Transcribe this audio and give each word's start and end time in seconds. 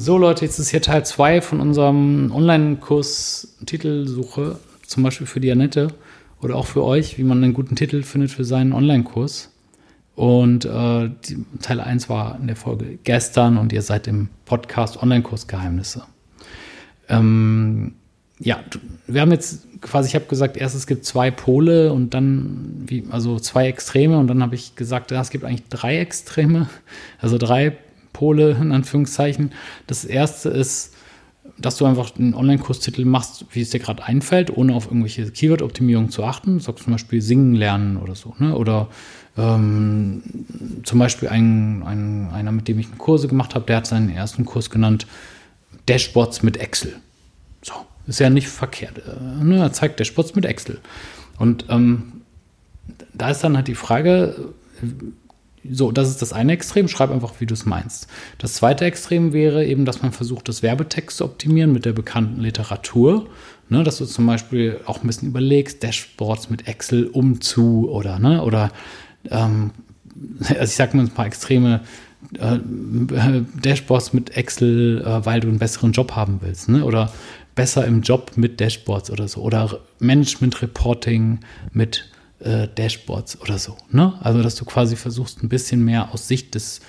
So 0.00 0.16
Leute, 0.16 0.44
jetzt 0.44 0.60
ist 0.60 0.68
hier 0.68 0.80
Teil 0.80 1.04
2 1.04 1.40
von 1.40 1.60
unserem 1.60 2.30
Online-Kurs 2.32 3.56
Titelsuche, 3.66 4.56
zum 4.86 5.02
Beispiel 5.02 5.26
für 5.26 5.40
die 5.40 5.50
Annette 5.50 5.88
oder 6.40 6.54
auch 6.54 6.66
für 6.66 6.84
euch, 6.84 7.18
wie 7.18 7.24
man 7.24 7.42
einen 7.42 7.52
guten 7.52 7.74
Titel 7.74 8.04
findet 8.04 8.30
für 8.30 8.44
seinen 8.44 8.72
Online-Kurs. 8.72 9.50
Und 10.14 10.64
äh, 10.64 11.10
die, 11.24 11.44
Teil 11.60 11.80
1 11.80 12.08
war 12.08 12.38
in 12.40 12.46
der 12.46 12.54
Folge 12.54 13.00
gestern 13.02 13.58
und 13.58 13.72
ihr 13.72 13.82
seid 13.82 14.06
im 14.06 14.28
Podcast 14.44 15.02
Online-Kurs 15.02 15.48
Geheimnisse. 15.48 16.04
Ähm, 17.08 17.96
ja, 18.38 18.60
wir 19.08 19.20
haben 19.20 19.32
jetzt 19.32 19.66
quasi, 19.80 20.10
ich 20.10 20.14
habe 20.14 20.26
gesagt, 20.26 20.56
erst 20.56 20.76
es 20.76 20.86
gibt 20.86 21.06
zwei 21.06 21.32
Pole 21.32 21.92
und 21.92 22.14
dann, 22.14 22.84
wie, 22.86 23.02
also 23.10 23.40
zwei 23.40 23.66
Extreme 23.66 24.16
und 24.16 24.28
dann 24.28 24.44
habe 24.44 24.54
ich 24.54 24.76
gesagt, 24.76 25.10
ja, 25.10 25.20
es 25.20 25.30
gibt 25.30 25.44
eigentlich 25.44 25.68
drei 25.68 25.98
Extreme, 25.98 26.68
also 27.20 27.36
drei 27.36 27.76
Pole 28.12 28.52
in 28.52 28.72
Anführungszeichen. 28.72 29.52
Das 29.86 30.04
erste 30.04 30.48
ist, 30.48 30.94
dass 31.58 31.76
du 31.76 31.86
einfach 31.86 32.16
einen 32.16 32.34
Online-Kurstitel 32.34 33.04
machst, 33.04 33.46
wie 33.50 33.62
es 33.62 33.70
dir 33.70 33.80
gerade 33.80 34.04
einfällt, 34.04 34.56
ohne 34.56 34.74
auf 34.74 34.86
irgendwelche 34.86 35.30
Keyword-Optimierung 35.30 36.10
zu 36.10 36.24
achten. 36.24 36.60
Sagst 36.60 36.84
zum 36.84 36.92
Beispiel 36.92 37.20
singen 37.20 37.54
lernen 37.54 37.96
oder 37.96 38.14
so. 38.14 38.34
Ne? 38.38 38.54
Oder 38.54 38.88
ähm, 39.36 40.22
zum 40.84 40.98
Beispiel 40.98 41.28
ein, 41.28 41.82
ein, 41.82 42.30
einer, 42.32 42.52
mit 42.52 42.68
dem 42.68 42.78
ich 42.78 42.96
Kurse 42.98 43.28
gemacht 43.28 43.54
habe, 43.54 43.64
der 43.66 43.78
hat 43.78 43.86
seinen 43.86 44.10
ersten 44.10 44.44
Kurs 44.44 44.70
genannt 44.70 45.06
Dashboards 45.86 46.42
mit 46.42 46.58
Excel. 46.58 46.94
So, 47.62 47.74
ist 48.06 48.20
ja 48.20 48.30
nicht 48.30 48.48
verkehrt. 48.48 48.98
Äh, 48.98 49.44
ne? 49.44 49.58
Er 49.58 49.72
zeigt 49.72 49.98
Dashboards 49.98 50.34
mit 50.34 50.44
Excel. 50.44 50.80
Und 51.38 51.66
ähm, 51.68 52.12
da 53.14 53.30
ist 53.30 53.42
dann 53.42 53.56
halt 53.56 53.68
die 53.68 53.74
Frage, 53.74 54.52
so, 55.70 55.92
das 55.92 56.08
ist 56.08 56.22
das 56.22 56.32
eine 56.32 56.52
Extrem. 56.52 56.88
Schreib 56.88 57.10
einfach, 57.10 57.34
wie 57.38 57.46
du 57.46 57.54
es 57.54 57.66
meinst. 57.66 58.08
Das 58.38 58.54
zweite 58.54 58.84
Extrem 58.84 59.32
wäre 59.32 59.64
eben, 59.64 59.84
dass 59.84 60.02
man 60.02 60.12
versucht, 60.12 60.48
das 60.48 60.62
Werbetext 60.62 61.18
zu 61.18 61.24
optimieren 61.24 61.72
mit 61.72 61.84
der 61.84 61.92
bekannten 61.92 62.40
Literatur. 62.40 63.28
Ne, 63.70 63.82
dass 63.82 63.98
du 63.98 64.06
zum 64.06 64.26
Beispiel 64.26 64.80
auch 64.86 65.02
ein 65.02 65.06
bisschen 65.06 65.28
überlegst, 65.28 65.82
Dashboards 65.82 66.48
mit 66.48 66.66
Excel 66.66 67.06
um 67.06 67.42
zu 67.42 67.90
oder, 67.90 68.18
ne, 68.18 68.42
oder, 68.42 68.72
ähm, 69.30 69.72
also 70.40 70.62
ich 70.62 70.74
sag 70.74 70.94
mal 70.94 71.02
ein 71.02 71.10
paar 71.10 71.26
Extreme, 71.26 71.82
äh, 72.38 72.58
Dashboards 73.62 74.14
mit 74.14 74.36
Excel, 74.38 75.02
äh, 75.04 75.26
weil 75.26 75.40
du 75.40 75.48
einen 75.48 75.58
besseren 75.58 75.92
Job 75.92 76.12
haben 76.12 76.38
willst, 76.40 76.70
ne, 76.70 76.82
oder 76.82 77.12
besser 77.54 77.84
im 77.84 78.00
Job 78.00 78.32
mit 78.36 78.58
Dashboards 78.58 79.10
oder 79.10 79.28
so, 79.28 79.42
oder 79.42 79.80
Management 79.98 80.62
Reporting 80.62 81.40
mit 81.72 82.08
äh, 82.40 82.68
Dashboards 82.68 83.40
oder 83.40 83.58
so. 83.58 83.76
Ne? 83.90 84.14
Also, 84.20 84.42
dass 84.42 84.54
du 84.54 84.64
quasi 84.64 84.96
versuchst, 84.96 85.42
ein 85.42 85.48
bisschen 85.48 85.84
mehr 85.84 86.12
aus 86.12 86.28
Sicht 86.28 86.54
des, 86.54 86.80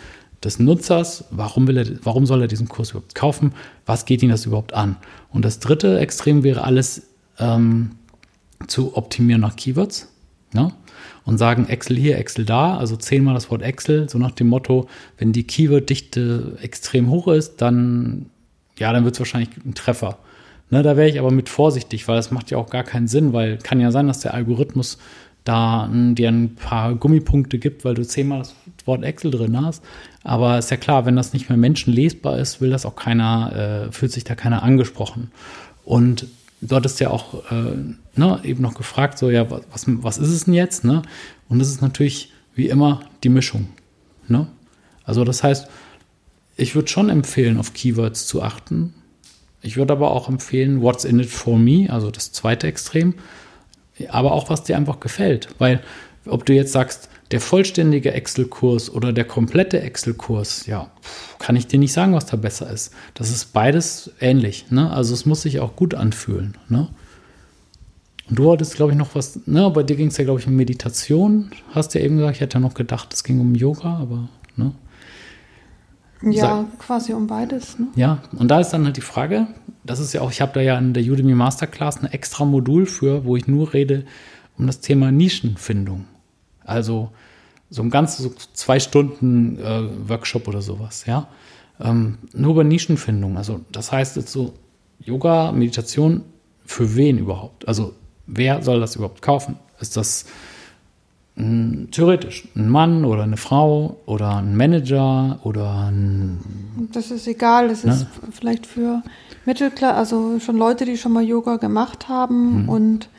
des 0.44 0.60
Nutzers, 0.60 1.26
warum, 1.32 1.68
will 1.68 1.78
er, 1.78 1.88
warum 2.04 2.26
soll 2.26 2.42
er 2.42 2.48
diesen 2.48 2.68
Kurs 2.68 2.92
überhaupt 2.92 3.16
kaufen, 3.16 3.54
was 3.86 4.06
geht 4.06 4.24
ihn 4.24 4.30
das 4.30 4.46
überhaupt 4.46 4.74
an? 4.74 4.98
Und 5.32 5.46
das 5.46 5.60
dritte 5.60 6.00
Extrem 6.00 6.44
wäre 6.44 6.64
alles 6.64 7.08
ähm, 7.40 7.92
zu 8.68 8.96
optimieren 8.96 9.42
nach 9.42 9.56
Keywords. 9.56 10.12
Ne? 10.54 10.74
Und 11.26 11.38
sagen 11.38 11.68
Excel 11.68 11.98
hier, 11.98 12.18
Excel 12.18 12.46
da, 12.46 12.78
also 12.78 12.96
zehnmal 12.96 13.34
das 13.34 13.52
Wort 13.52 13.62
Excel, 13.62 14.10
so 14.10 14.18
nach 14.18 14.32
dem 14.32 14.48
Motto, 14.48 14.88
wenn 15.18 15.32
die 15.32 15.44
Keyword-Dichte 15.44 16.58
extrem 16.62 17.10
hoch 17.10 17.28
ist, 17.28 17.58
dann, 17.58 18.28
ja, 18.78 18.92
dann 18.92 19.04
wird 19.04 19.16
es 19.16 19.20
wahrscheinlich 19.20 19.50
ein 19.64 19.76
Treffer. 19.76 20.18
Ne, 20.72 20.84
da 20.84 20.98
wäre 20.98 21.10
ich 21.10 21.20
aber 21.20 21.32
mit 21.32 21.50
vorsichtig, 21.50 22.08
weil 22.08 22.16
das 22.16 22.30
macht 22.30 22.52
ja 22.52 22.58
auch 22.58 22.70
gar 22.70 22.84
keinen 22.84 23.08
Sinn, 23.08 23.34
weil 23.34 23.58
kann 23.58 23.80
ja 23.80 23.92
sein, 23.92 24.08
dass 24.08 24.20
der 24.20 24.36
Algorithmus 24.36 25.00
da 25.44 25.90
dir 25.92 26.30
ein 26.30 26.56
paar 26.56 26.96
Gummipunkte 26.96 27.58
gibt, 27.58 27.86
weil 27.86 27.96
du 27.96 28.06
zehnmal 28.06 28.40
das 28.40 28.56
Wort 28.86 29.04
Excel 29.04 29.32
drin 29.32 29.60
hast. 29.60 29.84
Aber 30.24 30.60
ist 30.60 30.72
ja 30.72 30.78
klar, 30.78 31.06
wenn 31.06 31.16
das 31.16 31.34
nicht 31.34 31.50
mehr 31.50 31.58
menschenlesbar 31.58 32.38
ist, 32.38 32.62
will 32.62 32.70
das 32.70 32.86
auch 32.86 32.96
keiner, 32.96 33.88
äh, 33.88 33.92
fühlt 33.92 34.12
sich 34.12 34.24
da 34.24 34.36
keiner 34.36 34.64
angesprochen. 34.64 35.32
Und 35.86 36.28
du 36.62 36.76
hattest 36.76 37.00
ja 37.00 37.10
auch 37.10 37.52
äh, 37.52 37.76
ne, 38.16 38.40
eben 38.44 38.62
noch 38.62 38.76
gefragt, 38.76 39.18
so 39.18 39.30
ja, 39.30 39.50
was, 39.50 39.86
was 39.88 40.18
ist 40.18 40.30
es 40.30 40.46
denn 40.46 40.54
jetzt? 40.54 40.84
Ne? 40.84 41.02
Und 41.48 41.62
es 41.62 41.70
ist 41.70 41.82
natürlich 41.82 42.32
wie 42.54 42.68
immer 42.68 43.02
die 43.24 43.30
Mischung. 43.30 43.70
Ne? 44.28 44.48
Also 45.04 45.24
das 45.24 45.44
heißt, 45.44 45.68
ich 46.58 46.76
würde 46.76 46.90
schon 46.90 47.10
empfehlen, 47.10 47.58
auf 47.58 47.74
Keywords 47.74 48.28
zu 48.28 48.44
achten. 48.44 48.94
Ich 49.62 49.78
würde 49.78 49.94
aber 49.94 50.12
auch 50.12 50.30
empfehlen, 50.30 50.82
What's 50.82 51.06
in 51.06 51.20
it 51.20 51.30
for 51.30 51.58
me, 51.58 51.88
also 51.90 52.12
das 52.12 52.32
zweite 52.34 52.68
Extrem 52.68 53.16
aber 54.10 54.32
auch 54.32 54.50
was 54.50 54.64
dir 54.64 54.78
einfach 54.78 55.00
gefällt. 55.00 55.50
Weil, 55.58 55.82
ob 56.26 56.46
du 56.46 56.54
jetzt 56.54 56.72
sagst, 56.72 57.10
der 57.32 57.42
vollständige 57.42 58.14
Excel-Kurs 58.14 58.90
oder 58.90 59.14
der 59.14 59.26
komplette 59.26 59.82
Excel-Kurs, 59.82 60.66
ja, 60.66 60.90
kann 61.38 61.56
ich 61.56 61.68
dir 61.68 61.80
nicht 61.80 61.94
sagen, 61.94 62.14
was 62.14 62.26
da 62.26 62.38
besser 62.38 62.70
ist. 62.70 62.92
Das 63.14 63.30
ist 63.30 63.54
beides 63.54 64.12
ähnlich. 64.20 64.72
Ne? 64.72 64.92
Also 64.92 65.14
es 65.14 65.26
muss 65.26 65.44
sich 65.44 65.60
auch 65.60 65.76
gut 65.76 65.94
anfühlen. 65.94 66.58
Ne? 66.70 66.88
Und 68.30 68.38
du 68.38 68.52
hattest, 68.52 68.76
glaube 68.76 68.92
ich, 68.92 68.98
noch 68.98 69.16
was, 69.16 69.40
ne, 69.48 69.70
bei 69.72 69.84
dir 69.84 69.96
ging 69.96 70.08
es 70.08 70.18
ja, 70.18 70.24
glaube 70.24 70.40
ich, 70.40 70.48
um 70.48 70.56
Meditation, 70.56 71.52
hast 71.72 71.94
du 71.94 72.00
ja 72.00 72.06
eben 72.06 72.18
gesagt, 72.18 72.36
ich 72.36 72.42
hätte 72.42 72.56
ja 72.56 72.60
noch 72.60 72.76
gedacht, 72.76 73.12
es 73.12 73.24
ging 73.24 73.40
um 73.40 73.56
Yoga, 73.56 73.98
aber, 73.98 74.30
ne? 74.56 74.74
Ja, 76.22 76.42
Sag, 76.42 76.80
quasi 76.80 77.14
um 77.14 77.28
beides. 77.28 77.80
Ne? 77.80 77.88
Ja, 77.96 78.22
und 78.38 78.50
da 78.50 78.60
ist 78.60 78.72
dann 78.72 78.86
halt 78.86 78.98
die 78.98 79.02
Frage, 79.02 79.48
das 79.84 80.00
ist 80.00 80.14
ja 80.14 80.22
auch, 80.22 80.32
ich 80.32 80.42
habe 80.42 80.52
da 80.54 80.62
ja 80.62 80.78
in 80.78 80.94
der 80.94 81.04
Udemy 81.04 81.34
Masterclass 81.34 82.02
ein 82.02 82.12
extra 82.12 82.46
Modul 82.46 82.86
für, 82.86 83.26
wo 83.26 83.36
ich 83.36 83.48
nur 83.48 83.74
rede 83.74 84.06
um 84.58 84.68
das 84.68 84.82
Thema 84.82 85.12
Nischenfindung. 85.12 86.06
Also 86.66 87.12
so 87.70 87.82
ein 87.82 87.90
ganz 87.90 88.18
so 88.18 88.34
zwei 88.54 88.80
Stunden 88.80 89.58
äh, 89.60 90.10
Workshop 90.10 90.48
oder 90.48 90.62
sowas, 90.62 91.06
ja. 91.06 91.28
Ähm, 91.80 92.18
nur 92.34 92.52
über 92.52 92.64
Nischenfindung. 92.66 93.38
Also 93.38 93.62
das 93.72 93.92
heißt 93.92 94.18
jetzt 94.18 94.32
so 94.32 94.54
Yoga, 95.00 95.54
Meditation, 95.54 96.24
für 96.66 96.96
wen 96.96 97.18
überhaupt? 97.18 97.68
Also 97.68 97.94
wer 98.28 98.62
soll 98.62 98.80
das 98.80 98.96
überhaupt 98.96 99.22
kaufen? 99.22 99.58
Ist 99.80 99.96
das 99.96 100.26
theoretisch 101.92 102.48
ein 102.56 102.70
Mann 102.70 103.06
oder 103.06 103.24
eine 103.24 103.38
Frau 103.38 103.98
oder 104.06 104.38
ein 104.38 104.58
Manager 104.58 105.40
oder 105.44 105.88
ein. 105.88 106.40
Das 106.92 107.12
ist 107.12 107.28
egal, 107.28 107.70
das 107.70 107.84
ne? 107.84 107.94
ist 107.94 108.08
vielleicht 108.32 108.66
für 108.66 109.04
Mittelklasse, 109.46 109.96
also 109.96 110.40
schon 110.40 110.58
Leute, 110.58 110.86
die 110.86 110.98
schon 110.98 111.14
mal 111.14 111.24
Yoga 111.24 111.56
gemacht 111.56 112.10
haben 112.10 112.64
mhm. 112.64 112.70
und 112.70 113.10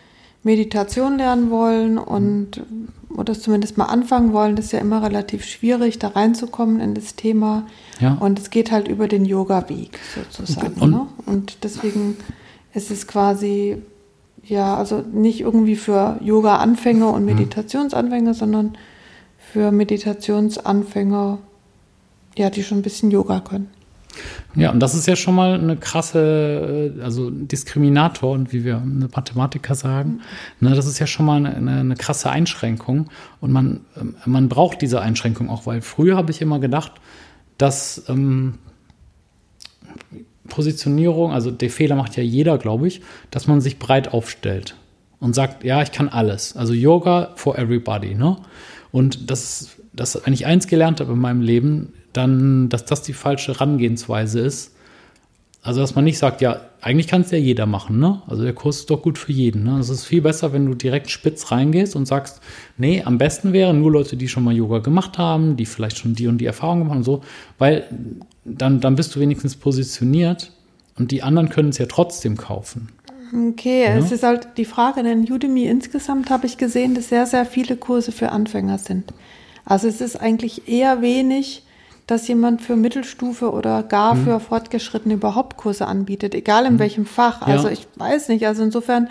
Meditation 0.42 1.16
lernen 1.16 1.50
wollen 1.50 1.96
und 1.96 2.58
mhm. 2.58 2.88
oder 3.16 3.32
zumindest 3.32 3.78
mal 3.78 3.86
anfangen 3.86 4.32
wollen, 4.34 4.54
das 4.54 4.66
ist 4.66 4.72
ja 4.72 4.80
immer 4.80 5.02
relativ 5.02 5.44
schwierig, 5.44 5.98
da 5.98 6.08
reinzukommen 6.08 6.80
in 6.80 6.94
das 6.94 7.16
Thema. 7.16 7.66
Ja. 8.00 8.18
Und 8.20 8.38
es 8.38 8.50
geht 8.50 8.70
halt 8.70 8.86
über 8.88 9.08
den 9.08 9.24
Yoga-Weg 9.24 9.98
sozusagen. 10.14 10.80
Und, 10.80 10.90
ne? 10.90 11.06
und 11.24 11.64
deswegen 11.64 12.16
ist 12.74 12.90
es 12.90 13.06
quasi 13.06 13.82
ja, 14.44 14.76
also 14.76 15.04
nicht 15.12 15.40
irgendwie 15.40 15.76
für 15.76 16.18
Yoga-Anfänger 16.22 17.12
und 17.12 17.22
mhm. 17.22 17.34
Meditationsanfänger, 17.34 18.34
sondern 18.34 18.76
für 19.38 19.72
Meditationsanfänger, 19.72 21.38
ja, 22.36 22.50
die 22.50 22.62
schon 22.62 22.78
ein 22.78 22.82
bisschen 22.82 23.10
Yoga 23.10 23.40
können. 23.40 23.70
Ja, 24.56 24.72
und 24.72 24.80
das 24.80 24.94
ist 24.94 25.06
ja 25.06 25.14
schon 25.14 25.34
mal 25.34 25.54
eine 25.54 25.76
krasse, 25.76 26.94
äh, 26.98 27.02
also 27.02 27.30
Diskriminator 27.30 28.32
und 28.32 28.52
wie 28.52 28.64
wir 28.64 28.78
eine 28.78 29.08
Mathematiker 29.14 29.74
sagen, 29.74 30.20
mhm. 30.58 30.68
ne, 30.68 30.74
das 30.74 30.86
ist 30.86 30.98
ja 30.98 31.06
schon 31.06 31.26
mal 31.26 31.46
eine, 31.46 31.80
eine, 31.80 31.94
krasse 31.94 32.30
Einschränkung 32.30 33.08
und 33.40 33.52
man, 33.52 33.80
ähm, 33.96 34.16
man 34.26 34.48
braucht 34.48 34.82
diese 34.82 35.00
Einschränkung 35.00 35.48
auch, 35.48 35.66
weil 35.66 35.82
früher 35.82 36.16
habe 36.16 36.30
ich 36.32 36.42
immer 36.42 36.58
gedacht, 36.58 36.94
dass 37.58 38.04
ähm, 38.08 38.54
Positionierung, 40.48 41.32
also 41.32 41.50
der 41.50 41.70
Fehler 41.70 41.96
macht 41.96 42.16
ja 42.16 42.22
jeder, 42.22 42.58
glaube 42.58 42.88
ich, 42.88 43.02
dass 43.30 43.46
man 43.46 43.60
sich 43.60 43.78
breit 43.78 44.12
aufstellt 44.12 44.74
und 45.20 45.34
sagt, 45.34 45.64
ja, 45.64 45.82
ich 45.82 45.92
kann 45.92 46.08
alles. 46.08 46.56
Also 46.56 46.72
Yoga 46.72 47.32
for 47.36 47.58
everybody, 47.58 48.14
ne? 48.14 48.36
Und 48.90 49.30
das, 49.30 49.76
das, 49.92 50.20
wenn 50.24 50.32
ich 50.32 50.46
eins 50.46 50.66
gelernt 50.66 51.00
habe 51.00 51.12
in 51.12 51.18
meinem 51.18 51.42
Leben, 51.42 51.92
dann, 52.12 52.68
dass 52.68 52.84
das 52.84 53.02
die 53.02 53.12
falsche 53.12 53.52
Herangehensweise 53.52 54.40
ist. 54.40 54.74
Also, 55.62 55.80
dass 55.80 55.94
man 55.94 56.04
nicht 56.04 56.16
sagt, 56.16 56.40
ja, 56.40 56.60
eigentlich 56.80 57.06
kann 57.06 57.20
es 57.20 57.30
ja 57.30 57.38
jeder 57.38 57.66
machen, 57.66 57.98
ne? 57.98 58.22
Also 58.26 58.42
der 58.42 58.54
Kurs 58.54 58.78
ist 58.78 58.90
doch 58.90 59.02
gut 59.02 59.18
für 59.18 59.32
jeden. 59.32 59.64
Ne? 59.64 59.78
Es 59.78 59.90
ist 59.90 60.04
viel 60.04 60.22
besser, 60.22 60.54
wenn 60.54 60.64
du 60.64 60.74
direkt 60.74 61.10
spitz 61.10 61.50
reingehst 61.50 61.94
und 61.96 62.06
sagst, 62.06 62.40
nee, 62.78 63.02
am 63.04 63.18
besten 63.18 63.52
wären 63.52 63.80
nur 63.80 63.92
Leute, 63.92 64.16
die 64.16 64.28
schon 64.28 64.44
mal 64.44 64.54
Yoga 64.54 64.78
gemacht 64.78 65.18
haben, 65.18 65.56
die 65.56 65.66
vielleicht 65.66 65.98
schon 65.98 66.14
die 66.14 66.28
und 66.28 66.38
die 66.38 66.46
Erfahrung 66.46 66.78
gemacht 66.78 66.92
haben 66.92 66.98
und 66.98 67.04
so, 67.04 67.22
weil 67.58 67.84
dann, 68.44 68.80
dann 68.80 68.96
bist 68.96 69.14
du 69.14 69.20
wenigstens 69.20 69.56
positioniert 69.56 70.50
und 70.98 71.10
die 71.10 71.22
anderen 71.22 71.50
können 71.50 71.68
es 71.68 71.78
ja 71.78 71.86
trotzdem 71.86 72.38
kaufen. 72.38 72.88
Okay, 73.50 73.84
ja? 73.84 73.96
es 73.96 74.10
ist 74.10 74.22
halt 74.22 74.48
die 74.56 74.64
Frage, 74.64 75.02
denn 75.02 75.30
Udemy 75.30 75.66
insgesamt 75.66 76.30
habe 76.30 76.46
ich 76.46 76.56
gesehen, 76.56 76.94
dass 76.94 77.10
sehr, 77.10 77.26
sehr 77.26 77.44
viele 77.44 77.76
Kurse 77.76 78.12
für 78.12 78.30
Anfänger 78.32 78.78
sind. 78.78 79.12
Also 79.64 79.86
es 79.86 80.00
ist 80.00 80.16
eigentlich 80.16 80.68
eher 80.68 81.02
wenig, 81.02 81.62
dass 82.10 82.26
jemand 82.26 82.62
für 82.62 82.76
Mittelstufe 82.76 83.52
oder 83.52 83.82
gar 83.82 84.14
hm. 84.14 84.24
für 84.24 84.40
Fortgeschrittene 84.40 85.14
überhaupt 85.14 85.56
Kurse 85.56 85.86
anbietet, 85.86 86.34
egal 86.34 86.64
in 86.64 86.72
hm. 86.72 86.78
welchem 86.78 87.06
Fach. 87.06 87.42
Also 87.42 87.68
ja. 87.68 87.74
ich 87.74 87.86
weiß 87.96 88.28
nicht. 88.28 88.46
Also 88.46 88.62
insofern 88.62 89.08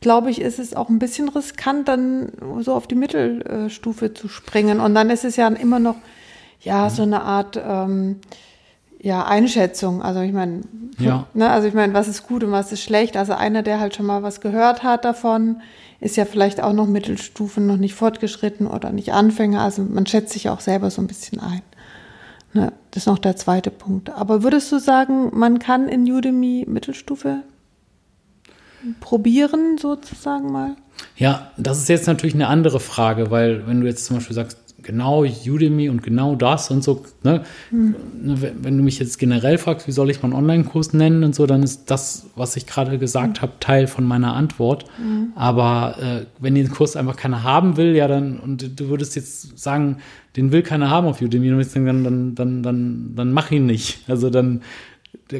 glaube 0.00 0.30
ich, 0.30 0.40
ist 0.40 0.58
es 0.58 0.74
auch 0.74 0.90
ein 0.90 0.98
bisschen 0.98 1.30
riskant, 1.30 1.88
dann 1.88 2.32
so 2.60 2.74
auf 2.74 2.86
die 2.86 2.94
Mittelstufe 2.94 4.12
zu 4.12 4.28
springen. 4.28 4.80
Und 4.80 4.94
dann 4.94 5.08
ist 5.08 5.24
es 5.24 5.36
ja 5.36 5.48
immer 5.48 5.78
noch, 5.78 5.96
ja, 6.60 6.90
so 6.90 7.02
eine 7.02 7.22
Art, 7.22 7.58
ähm, 7.62 8.16
ja, 9.00 9.24
Einschätzung. 9.24 10.02
Also 10.02 10.20
ich 10.20 10.32
meine, 10.32 10.60
Ja. 10.98 11.26
ne, 11.32 11.50
also 11.50 11.68
ich 11.68 11.74
meine, 11.74 11.94
was 11.94 12.08
ist 12.08 12.26
gut 12.26 12.44
und 12.44 12.52
was 12.52 12.72
ist 12.72 12.82
schlecht. 12.82 13.16
Also 13.16 13.32
einer, 13.32 13.62
der 13.62 13.80
halt 13.80 13.94
schon 13.94 14.06
mal 14.06 14.22
was 14.22 14.42
gehört 14.42 14.82
hat 14.82 15.04
davon, 15.06 15.62
ist 16.00 16.16
ja 16.16 16.26
vielleicht 16.26 16.62
auch 16.62 16.74
noch 16.74 16.86
Mittelstufen, 16.86 17.66
noch 17.66 17.78
nicht 17.78 17.94
fortgeschritten 17.94 18.66
oder 18.66 18.92
nicht 18.92 19.12
Anfänger. 19.12 19.62
Also 19.62 19.82
man 19.82 20.06
schätzt 20.06 20.34
sich 20.34 20.50
auch 20.50 20.60
selber 20.60 20.90
so 20.90 21.00
ein 21.00 21.06
bisschen 21.06 21.40
ein. 21.40 21.62
Ne, 22.54 22.72
das 22.92 23.02
ist 23.02 23.06
noch 23.06 23.18
der 23.18 23.34
zweite 23.36 23.70
Punkt. 23.70 24.10
Aber 24.10 24.44
würdest 24.44 24.70
du 24.70 24.78
sagen, 24.78 25.36
man 25.36 25.58
kann 25.58 25.88
in 25.88 26.10
Udemy 26.10 26.64
Mittelstufe 26.68 27.42
probieren, 29.00 29.76
sozusagen 29.76 30.52
mal? 30.52 30.76
Ja, 31.16 31.50
das 31.56 31.78
ist 31.78 31.88
jetzt 31.88 32.06
natürlich 32.06 32.34
eine 32.34 32.46
andere 32.46 32.78
Frage, 32.78 33.32
weil 33.32 33.66
wenn 33.66 33.80
du 33.80 33.88
jetzt 33.88 34.06
zum 34.06 34.16
Beispiel 34.16 34.36
sagst, 34.36 34.58
genau 34.84 35.24
Udemy 35.24 35.88
und 35.88 36.02
genau 36.02 36.36
das 36.36 36.70
und 36.70 36.84
so, 36.84 37.04
ne, 37.22 37.42
Hm. 37.70 37.94
ne, 38.22 38.52
wenn 38.62 38.76
du 38.76 38.84
mich 38.84 38.98
jetzt 38.98 39.18
generell 39.18 39.58
fragst, 39.58 39.88
wie 39.88 39.92
soll 39.92 40.10
ich 40.10 40.22
meinen 40.22 40.34
Online-Kurs 40.34 40.92
nennen 40.92 41.24
und 41.24 41.34
so, 41.34 41.46
dann 41.46 41.62
ist 41.62 41.90
das, 41.90 42.26
was 42.36 42.56
ich 42.56 42.66
gerade 42.66 42.98
gesagt 42.98 43.42
habe, 43.42 43.52
Teil 43.60 43.86
von 43.86 44.04
meiner 44.04 44.34
Antwort. 44.34 44.84
Aber 45.34 45.96
äh, 46.00 46.26
wenn 46.38 46.54
den 46.54 46.70
Kurs 46.70 46.96
einfach 46.96 47.16
keiner 47.16 47.42
haben 47.42 47.76
will, 47.76 47.96
ja, 47.96 48.06
dann, 48.06 48.38
und 48.38 48.78
du 48.78 48.88
würdest 48.88 49.16
jetzt 49.16 49.58
sagen, 49.58 49.98
den 50.36 50.52
will 50.52 50.62
keiner 50.62 50.90
haben 50.90 51.06
auf 51.06 51.20
Udemy, 51.20 51.48
dann, 51.50 52.04
dann, 52.04 52.34
dann, 52.34 52.62
dann, 52.62 53.12
dann 53.14 53.32
mach 53.32 53.50
ihn 53.50 53.66
nicht. 53.66 54.00
Also 54.08 54.30
dann, 54.30 54.62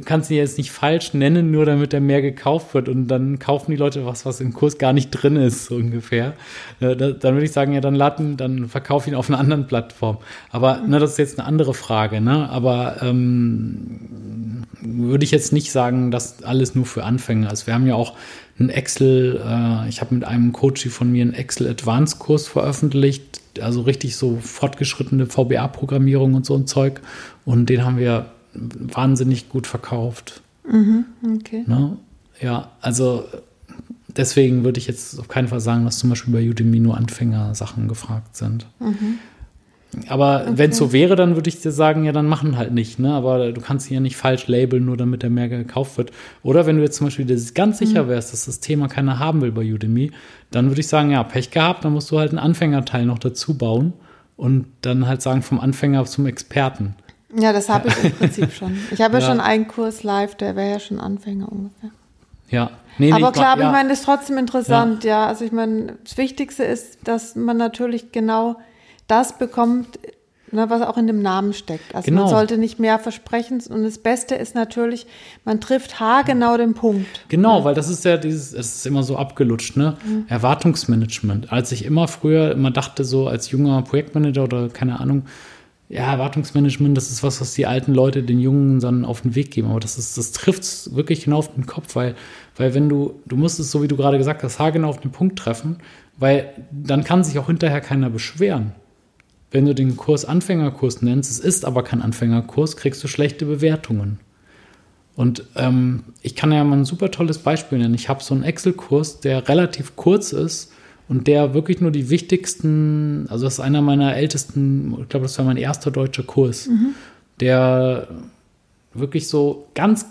kannst 0.04 0.30
ihn 0.30 0.36
jetzt 0.36 0.58
nicht 0.58 0.70
falsch 0.70 1.14
nennen, 1.14 1.50
nur 1.50 1.66
damit 1.66 1.92
er 1.92 2.00
mehr 2.00 2.22
gekauft 2.22 2.74
wird 2.74 2.88
und 2.88 3.08
dann 3.08 3.38
kaufen 3.38 3.70
die 3.70 3.76
Leute 3.76 4.06
was, 4.06 4.24
was 4.24 4.40
im 4.40 4.52
Kurs 4.52 4.78
gar 4.78 4.92
nicht 4.92 5.10
drin 5.10 5.36
ist, 5.36 5.66
so 5.66 5.76
ungefähr. 5.76 6.34
Äh, 6.80 6.96
da, 6.96 7.10
dann 7.10 7.34
würde 7.34 7.44
ich 7.44 7.52
sagen, 7.52 7.72
ja, 7.72 7.80
dann 7.80 7.94
laden, 7.94 8.36
dann 8.36 8.68
verkauf 8.68 9.06
ihn 9.06 9.14
auf 9.14 9.28
einer 9.28 9.38
anderen 9.38 9.66
Plattform. 9.66 10.18
Aber 10.50 10.78
ne, 10.78 10.98
das 10.98 11.12
ist 11.12 11.18
jetzt 11.18 11.38
eine 11.38 11.46
andere 11.46 11.74
Frage, 11.74 12.20
ne? 12.20 12.48
Aber 12.50 13.02
ähm, 13.02 14.64
würde 14.80 15.24
ich 15.24 15.30
jetzt 15.30 15.52
nicht 15.52 15.70
sagen, 15.72 16.10
dass 16.10 16.42
alles 16.42 16.74
nur 16.74 16.86
für 16.86 17.04
Anfänger 17.04 17.52
ist. 17.52 17.66
Wir 17.66 17.74
haben 17.74 17.86
ja 17.86 17.94
auch 17.94 18.14
ein 18.58 18.68
Excel, 18.68 19.40
äh, 19.44 19.88
ich 19.88 20.00
habe 20.00 20.14
mit 20.14 20.24
einem 20.24 20.52
Coach 20.52 20.88
von 20.88 21.10
mir 21.10 21.22
einen 21.22 21.34
Excel 21.34 21.68
Advanced 21.68 22.18
Kurs 22.18 22.46
veröffentlicht, 22.46 23.40
also 23.60 23.82
richtig 23.82 24.16
so 24.16 24.38
fortgeschrittene 24.40 25.26
VBA-Programmierung 25.26 26.34
und 26.34 26.46
so 26.46 26.54
ein 26.54 26.66
Zeug. 26.66 27.00
Und 27.44 27.68
den 27.68 27.84
haben 27.84 27.98
wir 27.98 28.26
wahnsinnig 28.54 29.48
gut 29.48 29.66
verkauft. 29.66 30.42
Okay. 30.66 31.64
Ne? 31.66 31.96
Ja, 32.40 32.70
also 32.80 33.24
deswegen 34.08 34.64
würde 34.64 34.78
ich 34.78 34.86
jetzt 34.86 35.18
auf 35.18 35.28
keinen 35.28 35.48
Fall 35.48 35.60
sagen, 35.60 35.84
dass 35.84 35.98
zum 35.98 36.10
Beispiel 36.10 36.32
bei 36.32 36.48
Udemy 36.48 36.80
nur 36.80 36.96
Anfänger-Sachen 36.96 37.88
gefragt 37.88 38.36
sind. 38.36 38.66
Aber 40.08 40.46
wenn 40.56 40.70
es 40.70 40.76
so 40.76 40.92
wäre, 40.92 41.14
dann 41.14 41.36
würde 41.36 41.48
ich 41.48 41.60
dir 41.60 41.70
sagen, 41.70 42.04
ja, 42.04 42.12
dann 42.12 42.26
machen 42.26 42.56
halt 42.56 42.72
nicht, 42.72 42.98
ne? 42.98 43.12
Aber 43.12 43.52
du 43.52 43.60
kannst 43.60 43.90
ihn 43.90 43.94
ja 43.94 44.00
nicht 44.00 44.16
falsch 44.16 44.48
labeln, 44.48 44.84
nur 44.84 44.96
damit 44.96 45.22
er 45.22 45.30
mehr 45.30 45.48
gekauft 45.48 45.98
wird. 45.98 46.10
Oder 46.42 46.66
wenn 46.66 46.76
du 46.76 46.82
jetzt 46.82 46.96
zum 46.96 47.06
Beispiel 47.06 47.24
dir 47.24 47.40
ganz 47.54 47.78
sicher 47.78 48.08
wärst, 48.08 48.32
dass 48.32 48.46
das 48.46 48.58
Thema 48.58 48.88
keiner 48.88 49.20
haben 49.20 49.40
will 49.40 49.52
bei 49.52 49.72
Udemy, 49.72 50.10
dann 50.50 50.68
würde 50.68 50.80
ich 50.80 50.88
sagen, 50.88 51.10
ja, 51.10 51.22
Pech 51.22 51.50
gehabt, 51.50 51.84
dann 51.84 51.92
musst 51.92 52.10
du 52.10 52.18
halt 52.18 52.30
einen 52.30 52.40
Anfängerteil 52.40 53.06
noch 53.06 53.20
dazu 53.20 53.56
bauen 53.56 53.92
und 54.36 54.66
dann 54.80 55.06
halt 55.06 55.22
sagen, 55.22 55.42
vom 55.42 55.60
Anfänger 55.60 56.04
zum 56.06 56.26
Experten. 56.26 56.96
Ja, 57.38 57.52
das 57.52 57.68
habe 57.68 57.88
ich 57.88 58.04
im 58.04 58.12
Prinzip 58.18 58.52
schon. 58.52 58.78
Ich 58.90 59.00
habe 59.00 59.14
ja. 59.14 59.20
Ja. 59.20 59.26
schon 59.26 59.40
einen 59.40 59.68
Kurs 59.68 60.02
live, 60.02 60.34
der 60.34 60.56
wäre 60.56 60.70
ja 60.70 60.80
schon 60.80 61.00
Anfänger 61.00 61.50
ungefähr. 61.50 61.90
Ja. 62.50 62.70
Nee, 62.98 63.06
nee, 63.06 63.12
aber 63.12 63.28
ich 63.28 63.32
klar, 63.32 63.52
aber 63.52 63.62
ja. 63.62 63.66
ich 63.68 63.72
meine, 63.72 63.88
das 63.88 64.00
ist 64.00 64.04
trotzdem 64.04 64.38
interessant, 64.38 65.02
ja. 65.02 65.26
Also 65.26 65.44
ich 65.44 65.50
meine, 65.52 65.96
das 66.04 66.16
Wichtigste 66.16 66.62
ist, 66.62 66.98
dass 67.04 67.34
man 67.34 67.56
natürlich 67.56 68.12
genau 68.12 68.56
das 69.08 69.36
bekommt, 69.36 69.98
ne, 70.52 70.70
was 70.70 70.80
auch 70.82 70.96
in 70.96 71.08
dem 71.08 71.20
Namen 71.20 71.52
steckt. 71.54 71.92
Also 71.92 72.06
Genau. 72.06 72.22
man 72.22 72.30
sollte 72.30 72.56
nicht 72.56 72.78
mehr 72.78 73.00
versprechen. 73.00 73.60
Und 73.68 73.82
das 73.82 73.98
Beste 73.98 74.36
ist 74.36 74.54
natürlich, 74.54 75.06
man 75.44 75.60
trifft 75.60 75.98
haargenau 75.98 76.56
den 76.56 76.74
Punkt. 76.74 77.08
Genau, 77.28 77.64
weil 77.64 77.74
das 77.74 77.88
ist 77.88 78.04
ja 78.04 78.16
dieses, 78.16 78.52
es 78.52 78.76
ist 78.76 78.86
immer 78.86 79.02
so 79.02 79.16
abgelutscht, 79.16 79.76
ne? 79.76 79.96
Erwartungsmanagement. 80.28 81.52
Als 81.52 81.72
ich 81.72 81.84
immer 81.84 82.06
früher 82.06 82.52
immer 82.52 82.70
dachte, 82.70 83.02
so 83.04 83.26
als 83.26 83.50
junger 83.50 83.82
Projektmanager 83.82 84.44
oder 84.44 84.68
keine 84.68 85.00
Ahnung, 85.00 85.24
ja, 85.88 86.10
Erwartungsmanagement, 86.12 86.96
das 86.96 87.10
ist 87.10 87.22
was, 87.22 87.40
was 87.40 87.54
die 87.54 87.66
alten 87.66 87.92
Leute 87.92 88.22
den 88.22 88.40
Jungen 88.40 88.80
dann 88.80 89.04
auf 89.04 89.20
den 89.20 89.34
Weg 89.34 89.50
geben. 89.50 89.68
Aber 89.68 89.80
das 89.80 89.98
ist, 89.98 90.16
das 90.16 90.32
trifft 90.32 90.94
wirklich 90.94 91.24
genau 91.24 91.38
auf 91.38 91.54
den 91.54 91.66
Kopf, 91.66 91.94
weil, 91.94 92.14
weil 92.56 92.74
wenn 92.74 92.88
du, 92.88 93.20
du 93.26 93.36
musst 93.36 93.60
es, 93.60 93.70
so 93.70 93.82
wie 93.82 93.88
du 93.88 93.96
gerade 93.96 94.18
gesagt 94.18 94.42
hast, 94.42 94.58
haargenau 94.58 94.88
auf 94.88 95.00
den 95.00 95.12
Punkt 95.12 95.38
treffen, 95.38 95.76
weil 96.16 96.52
dann 96.70 97.04
kann 97.04 97.22
sich 97.22 97.38
auch 97.38 97.46
hinterher 97.48 97.80
keiner 97.80 98.08
beschweren. 98.08 98.72
Wenn 99.50 99.66
du 99.66 99.74
den 99.74 99.96
Kurs 99.96 100.24
Anfängerkurs 100.24 101.02
nennst, 101.02 101.30
es 101.30 101.38
ist 101.38 101.64
aber 101.64 101.84
kein 101.84 102.02
Anfängerkurs, 102.02 102.76
kriegst 102.76 103.04
du 103.04 103.08
schlechte 103.08 103.44
Bewertungen. 103.44 104.18
Und 105.16 105.44
ähm, 105.54 106.04
ich 106.22 106.34
kann 106.34 106.50
ja 106.50 106.64
mal 106.64 106.78
ein 106.78 106.84
super 106.84 107.10
tolles 107.10 107.38
Beispiel 107.38 107.78
nennen. 107.78 107.94
Ich 107.94 108.08
habe 108.08 108.22
so 108.22 108.34
einen 108.34 108.42
Excel-Kurs, 108.42 109.20
der 109.20 109.48
relativ 109.48 109.94
kurz 109.94 110.32
ist 110.32 110.72
und 111.08 111.26
der 111.26 111.54
wirklich 111.54 111.80
nur 111.80 111.90
die 111.90 112.10
wichtigsten, 112.10 113.26
also 113.28 113.44
das 113.44 113.54
ist 113.54 113.60
einer 113.60 113.82
meiner 113.82 114.16
ältesten, 114.16 114.96
ich 115.02 115.08
glaube, 115.08 115.24
das 115.24 115.38
war 115.38 115.44
mein 115.44 115.56
erster 115.56 115.90
deutscher 115.90 116.22
Kurs, 116.22 116.68
der 117.40 118.08
wirklich 118.94 119.28
so 119.28 119.66
ganz, 119.74 120.06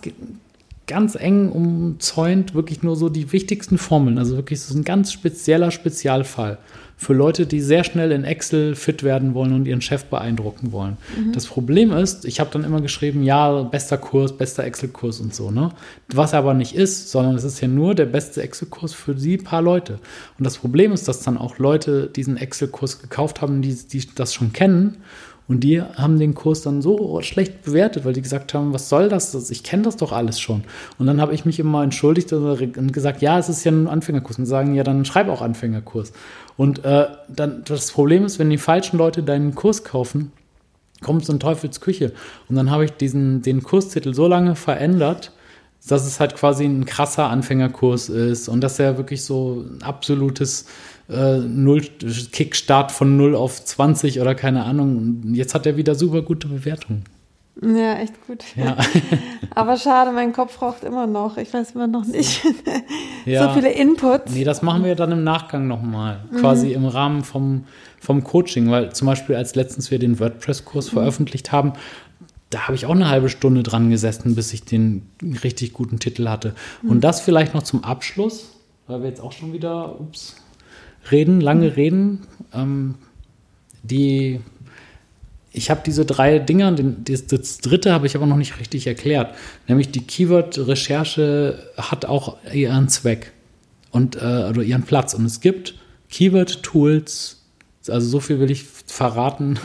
ganz 0.87 1.15
eng 1.15 1.49
umzäunt, 1.49 2.53
wirklich 2.53 2.83
nur 2.83 2.95
so 2.95 3.09
die 3.09 3.31
wichtigsten 3.31 3.77
Formeln. 3.77 4.17
Also 4.17 4.35
wirklich 4.35 4.61
so 4.61 4.77
ein 4.77 4.83
ganz 4.83 5.11
spezieller 5.11 5.71
Spezialfall 5.71 6.57
für 7.03 7.13
Leute, 7.13 7.45
die 7.45 7.59
sehr 7.59 7.83
schnell 7.83 8.11
in 8.11 8.23
Excel 8.23 8.75
fit 8.75 9.03
werden 9.03 9.33
wollen 9.33 9.53
und 9.53 9.67
ihren 9.67 9.81
Chef 9.81 10.05
beeindrucken 10.05 10.71
wollen. 10.71 10.97
Das 11.33 11.45
Problem 11.45 11.91
ist, 11.91 12.25
ich 12.25 12.39
habe 12.39 12.49
dann 12.51 12.63
immer 12.63 12.81
geschrieben, 12.81 13.23
ja, 13.23 13.63
bester 13.63 13.97
Kurs, 13.97 14.37
bester 14.37 14.63
Excel-Kurs 14.63 15.19
und 15.19 15.35
so, 15.35 15.51
ne? 15.51 15.71
Was 16.13 16.33
er 16.33 16.39
aber 16.39 16.53
nicht 16.53 16.75
ist, 16.75 17.11
sondern 17.11 17.35
es 17.35 17.43
ist 17.43 17.59
ja 17.61 17.67
nur 17.67 17.93
der 17.95 18.05
beste 18.05 18.41
Excel-Kurs 18.41 18.93
für 18.93 19.15
die 19.15 19.37
paar 19.37 19.61
Leute. 19.61 19.99
Und 20.37 20.45
das 20.45 20.57
Problem 20.57 20.91
ist, 20.91 21.07
dass 21.07 21.21
dann 21.21 21.37
auch 21.37 21.57
Leute 21.57 22.07
diesen 22.07 22.37
Excel-Kurs 22.37 23.01
gekauft 23.01 23.41
haben, 23.41 23.61
die, 23.61 23.75
die 23.75 24.07
das 24.15 24.33
schon 24.33 24.53
kennen 24.53 24.97
und 25.47 25.61
die 25.61 25.81
haben 25.81 26.19
den 26.19 26.35
Kurs 26.35 26.61
dann 26.61 26.81
so 26.81 27.21
schlecht 27.21 27.63
bewertet, 27.63 28.05
weil 28.05 28.13
die 28.13 28.21
gesagt 28.21 28.53
haben, 28.53 28.73
was 28.73 28.87
soll 28.87 29.09
das? 29.09 29.49
Ich 29.49 29.63
kenne 29.63 29.83
das 29.83 29.97
doch 29.97 30.13
alles 30.13 30.39
schon. 30.39 30.63
Und 30.97 31.05
dann 31.05 31.19
habe 31.19 31.33
ich 31.33 31.43
mich 31.43 31.59
immer 31.59 31.83
entschuldigt 31.83 32.31
und 32.31 32.93
gesagt, 32.93 33.21
ja, 33.21 33.37
es 33.37 33.49
ist 33.49 33.63
ja 33.65 33.71
ein 33.71 33.87
Anfängerkurs. 33.87 34.39
Und 34.39 34.45
sagen, 34.45 34.73
ja, 34.73 34.83
dann 34.83 35.03
schreib 35.03 35.27
auch 35.27 35.41
Anfängerkurs. 35.41 36.13
Und 36.55 36.85
äh, 36.85 37.07
dann 37.27 37.63
das 37.65 37.91
Problem 37.91 38.23
ist, 38.23 38.39
wenn 38.39 38.49
die 38.49 38.57
falschen 38.57 38.97
Leute 38.97 39.21
deinen 39.21 39.53
Kurs 39.53 39.83
kaufen, 39.83 40.31
kommt 41.01 41.25
so 41.25 41.33
ein 41.33 41.39
Teufelsküche. 41.41 42.13
Und 42.47 42.55
dann 42.55 42.71
habe 42.71 42.85
ich 42.85 42.91
diesen, 42.91 43.41
den 43.41 43.63
Kurstitel 43.63 44.13
so 44.13 44.27
lange 44.27 44.55
verändert, 44.55 45.33
dass 45.87 46.05
es 46.05 46.19
halt 46.19 46.35
quasi 46.35 46.65
ein 46.65 46.85
krasser 46.85 47.29
Anfängerkurs 47.29 48.09
ist 48.09 48.47
und 48.47 48.61
dass 48.61 48.79
er 48.79 48.97
wirklich 48.97 49.23
so 49.23 49.65
ein 49.67 49.83
absolutes 49.83 50.65
äh, 51.09 51.37
Null 51.39 51.81
Kickstart 52.31 52.91
von 52.91 53.17
0 53.17 53.35
auf 53.35 53.63
20 53.63 54.21
oder 54.21 54.35
keine 54.35 54.63
Ahnung. 54.63 54.97
Und 54.97 55.35
Jetzt 55.35 55.53
hat 55.53 55.65
er 55.65 55.75
wieder 55.77 55.95
super 55.95 56.21
gute 56.21 56.47
Bewertungen. 56.47 57.03
Ja, 57.61 57.99
echt 57.99 58.13
gut. 58.25 58.43
Ja. 58.55 58.77
Aber 59.55 59.77
schade, 59.77 60.11
mein 60.11 60.33
Kopf 60.33 60.59
raucht 60.61 60.83
immer 60.83 61.05
noch. 61.05 61.37
Ich 61.37 61.53
weiß 61.53 61.71
immer 61.71 61.87
noch 61.87 62.05
nicht. 62.05 62.41
Ja. 63.25 63.47
So 63.47 63.53
viele 63.53 63.71
Inputs. 63.71 64.33
Nee, 64.33 64.43
das 64.43 64.61
machen 64.63 64.83
wir 64.83 64.95
dann 64.95 65.13
im 65.13 65.23
Nachgang 65.23 65.65
nochmal, 65.65 66.25
quasi 66.41 66.73
im 66.73 66.85
Rahmen 66.85 67.23
vom, 67.23 67.63
vom 68.01 68.21
Coaching, 68.21 68.69
weil 68.69 68.91
zum 68.91 69.05
Beispiel 69.05 69.37
als 69.37 69.55
letztens 69.55 69.91
wir 69.91 69.97
den 69.97 70.19
WordPress-Kurs 70.19 70.89
veröffentlicht 70.89 71.53
haben, 71.53 71.71
da 72.53 72.67
habe 72.67 72.75
ich 72.75 72.85
auch 72.85 72.91
eine 72.91 73.09
halbe 73.09 73.29
Stunde 73.29 73.63
dran 73.63 73.89
gesessen, 73.89 74.35
bis 74.35 74.53
ich 74.53 74.63
den 74.63 75.07
richtig 75.43 75.73
guten 75.73 75.99
Titel 75.99 76.27
hatte. 76.27 76.53
Und 76.83 77.03
das 77.03 77.21
vielleicht 77.21 77.53
noch 77.53 77.63
zum 77.63 77.83
Abschluss, 77.83 78.51
weil 78.87 79.01
wir 79.01 79.09
jetzt 79.09 79.21
auch 79.21 79.31
schon 79.31 79.53
wieder, 79.53 79.99
ups, 79.99 80.35
reden, 81.11 81.41
lange 81.41 81.75
reden. 81.75 82.27
Ähm, 82.53 82.95
die, 83.81 84.39
ich 85.51 85.69
habe 85.69 85.81
diese 85.85 86.05
drei 86.05 86.39
Dinger, 86.39 86.71
den, 86.71 87.03
das, 87.05 87.25
das 87.27 87.57
dritte 87.57 87.91
habe 87.91 88.07
ich 88.07 88.15
aber 88.15 88.25
noch 88.25 88.37
nicht 88.37 88.59
richtig 88.59 88.87
erklärt. 88.87 89.35
Nämlich 89.67 89.91
die 89.91 90.01
Keyword-Recherche 90.01 91.71
hat 91.77 92.05
auch 92.05 92.37
ihren 92.53 92.87
Zweck 92.87 93.33
und 93.91 94.15
äh, 94.15 94.47
oder 94.49 94.61
ihren 94.61 94.83
Platz. 94.83 95.13
Und 95.13 95.25
es 95.25 95.41
gibt 95.41 95.75
Keyword-Tools, 96.09 97.41
also 97.87 98.07
so 98.07 98.19
viel 98.19 98.39
will 98.39 98.51
ich 98.51 98.63
verraten, 98.63 99.59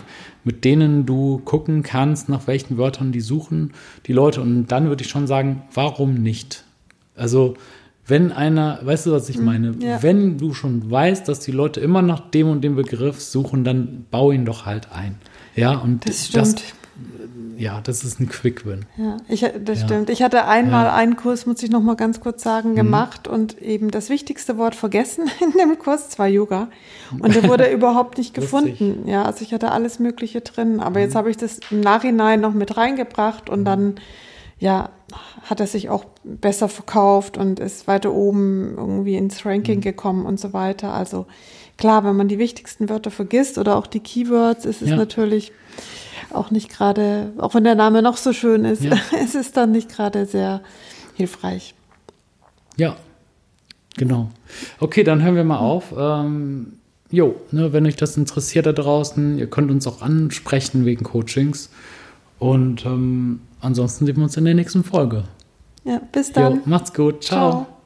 mit 0.48 0.64
denen 0.64 1.04
du 1.04 1.42
gucken 1.44 1.82
kannst, 1.82 2.30
nach 2.30 2.46
welchen 2.46 2.78
Wörtern 2.78 3.12
die 3.12 3.20
suchen, 3.20 3.74
die 4.06 4.14
Leute. 4.14 4.40
Und 4.40 4.68
dann 4.68 4.88
würde 4.88 5.04
ich 5.04 5.10
schon 5.10 5.26
sagen, 5.26 5.64
warum 5.74 6.14
nicht? 6.14 6.64
Also, 7.14 7.52
wenn 8.06 8.32
einer, 8.32 8.80
weißt 8.82 9.04
du, 9.04 9.12
was 9.12 9.28
ich 9.28 9.36
meine? 9.36 9.74
ja. 9.78 10.02
Wenn 10.02 10.38
du 10.38 10.54
schon 10.54 10.90
weißt, 10.90 11.28
dass 11.28 11.40
die 11.40 11.52
Leute 11.52 11.80
immer 11.80 12.00
nach 12.00 12.30
dem 12.30 12.48
und 12.48 12.62
dem 12.62 12.76
Begriff 12.76 13.20
suchen, 13.20 13.62
dann 13.62 14.06
bau 14.10 14.32
ihn 14.32 14.46
doch 14.46 14.64
halt 14.64 14.90
ein. 14.90 15.16
Ja, 15.54 15.76
und 15.76 16.08
Das 16.08 16.28
stimmt. 16.28 16.64
Ja, 17.58 17.80
das 17.80 18.04
ist 18.04 18.20
ein 18.20 18.28
Quick-Win. 18.28 18.86
Ja, 18.96 19.16
ich, 19.28 19.40
das 19.40 19.80
ja. 19.80 19.86
stimmt. 19.86 20.10
Ich 20.10 20.22
hatte 20.22 20.44
einmal 20.44 20.86
ja. 20.86 20.94
einen 20.94 21.16
Kurs, 21.16 21.44
muss 21.44 21.62
ich 21.62 21.70
noch 21.70 21.82
mal 21.82 21.96
ganz 21.96 22.20
kurz 22.20 22.42
sagen, 22.42 22.70
mhm. 22.70 22.76
gemacht 22.76 23.26
mhm. 23.26 23.34
und 23.34 23.60
eben 23.60 23.90
das 23.90 24.10
wichtigste 24.10 24.56
Wort 24.58 24.76
vergessen 24.76 25.28
in 25.40 25.52
dem 25.58 25.78
Kurs, 25.78 26.08
zwar 26.08 26.28
Yoga. 26.28 26.68
Und 27.18 27.34
der 27.34 27.48
wurde 27.48 27.68
überhaupt 27.72 28.18
nicht 28.18 28.32
gefunden. 28.32 29.08
Ja, 29.08 29.24
also 29.24 29.42
ich 29.42 29.52
hatte 29.52 29.72
alles 29.72 29.98
Mögliche 29.98 30.40
drin, 30.40 30.78
aber 30.78 31.00
mhm. 31.00 31.06
jetzt 31.06 31.16
habe 31.16 31.30
ich 31.30 31.36
das 31.36 31.58
im 31.70 31.80
Nachhinein 31.80 32.40
noch 32.40 32.54
mit 32.54 32.76
reingebracht 32.76 33.50
und 33.50 33.60
mhm. 33.60 33.64
dann, 33.64 33.94
ja, 34.60 34.90
hat 35.42 35.58
er 35.58 35.66
sich 35.66 35.88
auch 35.88 36.04
besser 36.22 36.68
verkauft 36.68 37.38
und 37.38 37.58
ist 37.58 37.88
weiter 37.88 38.12
oben 38.12 38.74
irgendwie 38.76 39.16
ins 39.16 39.44
Ranking 39.44 39.78
mhm. 39.78 39.82
gekommen 39.82 40.26
und 40.26 40.38
so 40.38 40.52
weiter. 40.52 40.92
Also 40.92 41.26
klar, 41.76 42.04
wenn 42.04 42.14
man 42.14 42.28
die 42.28 42.38
wichtigsten 42.38 42.88
Wörter 42.88 43.10
vergisst 43.10 43.58
oder 43.58 43.76
auch 43.76 43.86
die 43.86 44.00
Keywords, 44.00 44.64
ist 44.64 44.82
es 44.82 44.90
ja. 44.90 44.96
natürlich 44.96 45.52
auch 46.32 46.50
nicht 46.50 46.70
gerade, 46.70 47.32
auch 47.38 47.54
wenn 47.54 47.64
der 47.64 47.74
Name 47.74 48.02
noch 48.02 48.16
so 48.16 48.32
schön 48.32 48.64
ist, 48.64 48.82
ja. 48.82 48.96
es 49.22 49.34
ist 49.34 49.56
dann 49.56 49.72
nicht 49.72 49.88
gerade 49.88 50.26
sehr 50.26 50.60
hilfreich. 51.14 51.74
Ja, 52.76 52.96
genau. 53.96 54.30
Okay, 54.78 55.04
dann 55.04 55.22
hören 55.22 55.34
wir 55.34 55.44
mal 55.44 55.58
auf. 55.58 55.92
Ähm, 55.96 56.74
jo, 57.10 57.36
ne, 57.50 57.72
wenn 57.72 57.86
euch 57.86 57.96
das 57.96 58.16
interessiert 58.16 58.66
da 58.66 58.72
draußen, 58.72 59.38
ihr 59.38 59.48
könnt 59.48 59.70
uns 59.70 59.86
auch 59.86 60.02
ansprechen 60.02 60.84
wegen 60.84 61.04
Coachings. 61.04 61.70
Und 62.38 62.86
ähm, 62.86 63.40
ansonsten 63.60 64.06
sehen 64.06 64.16
wir 64.16 64.24
uns 64.24 64.36
in 64.36 64.44
der 64.44 64.54
nächsten 64.54 64.84
Folge. 64.84 65.24
Ja, 65.84 66.00
bis 66.12 66.32
dann. 66.32 66.56
Jo, 66.56 66.60
macht's 66.66 66.94
gut. 66.94 67.24
Ciao. 67.24 67.50
Ciao. 67.50 67.77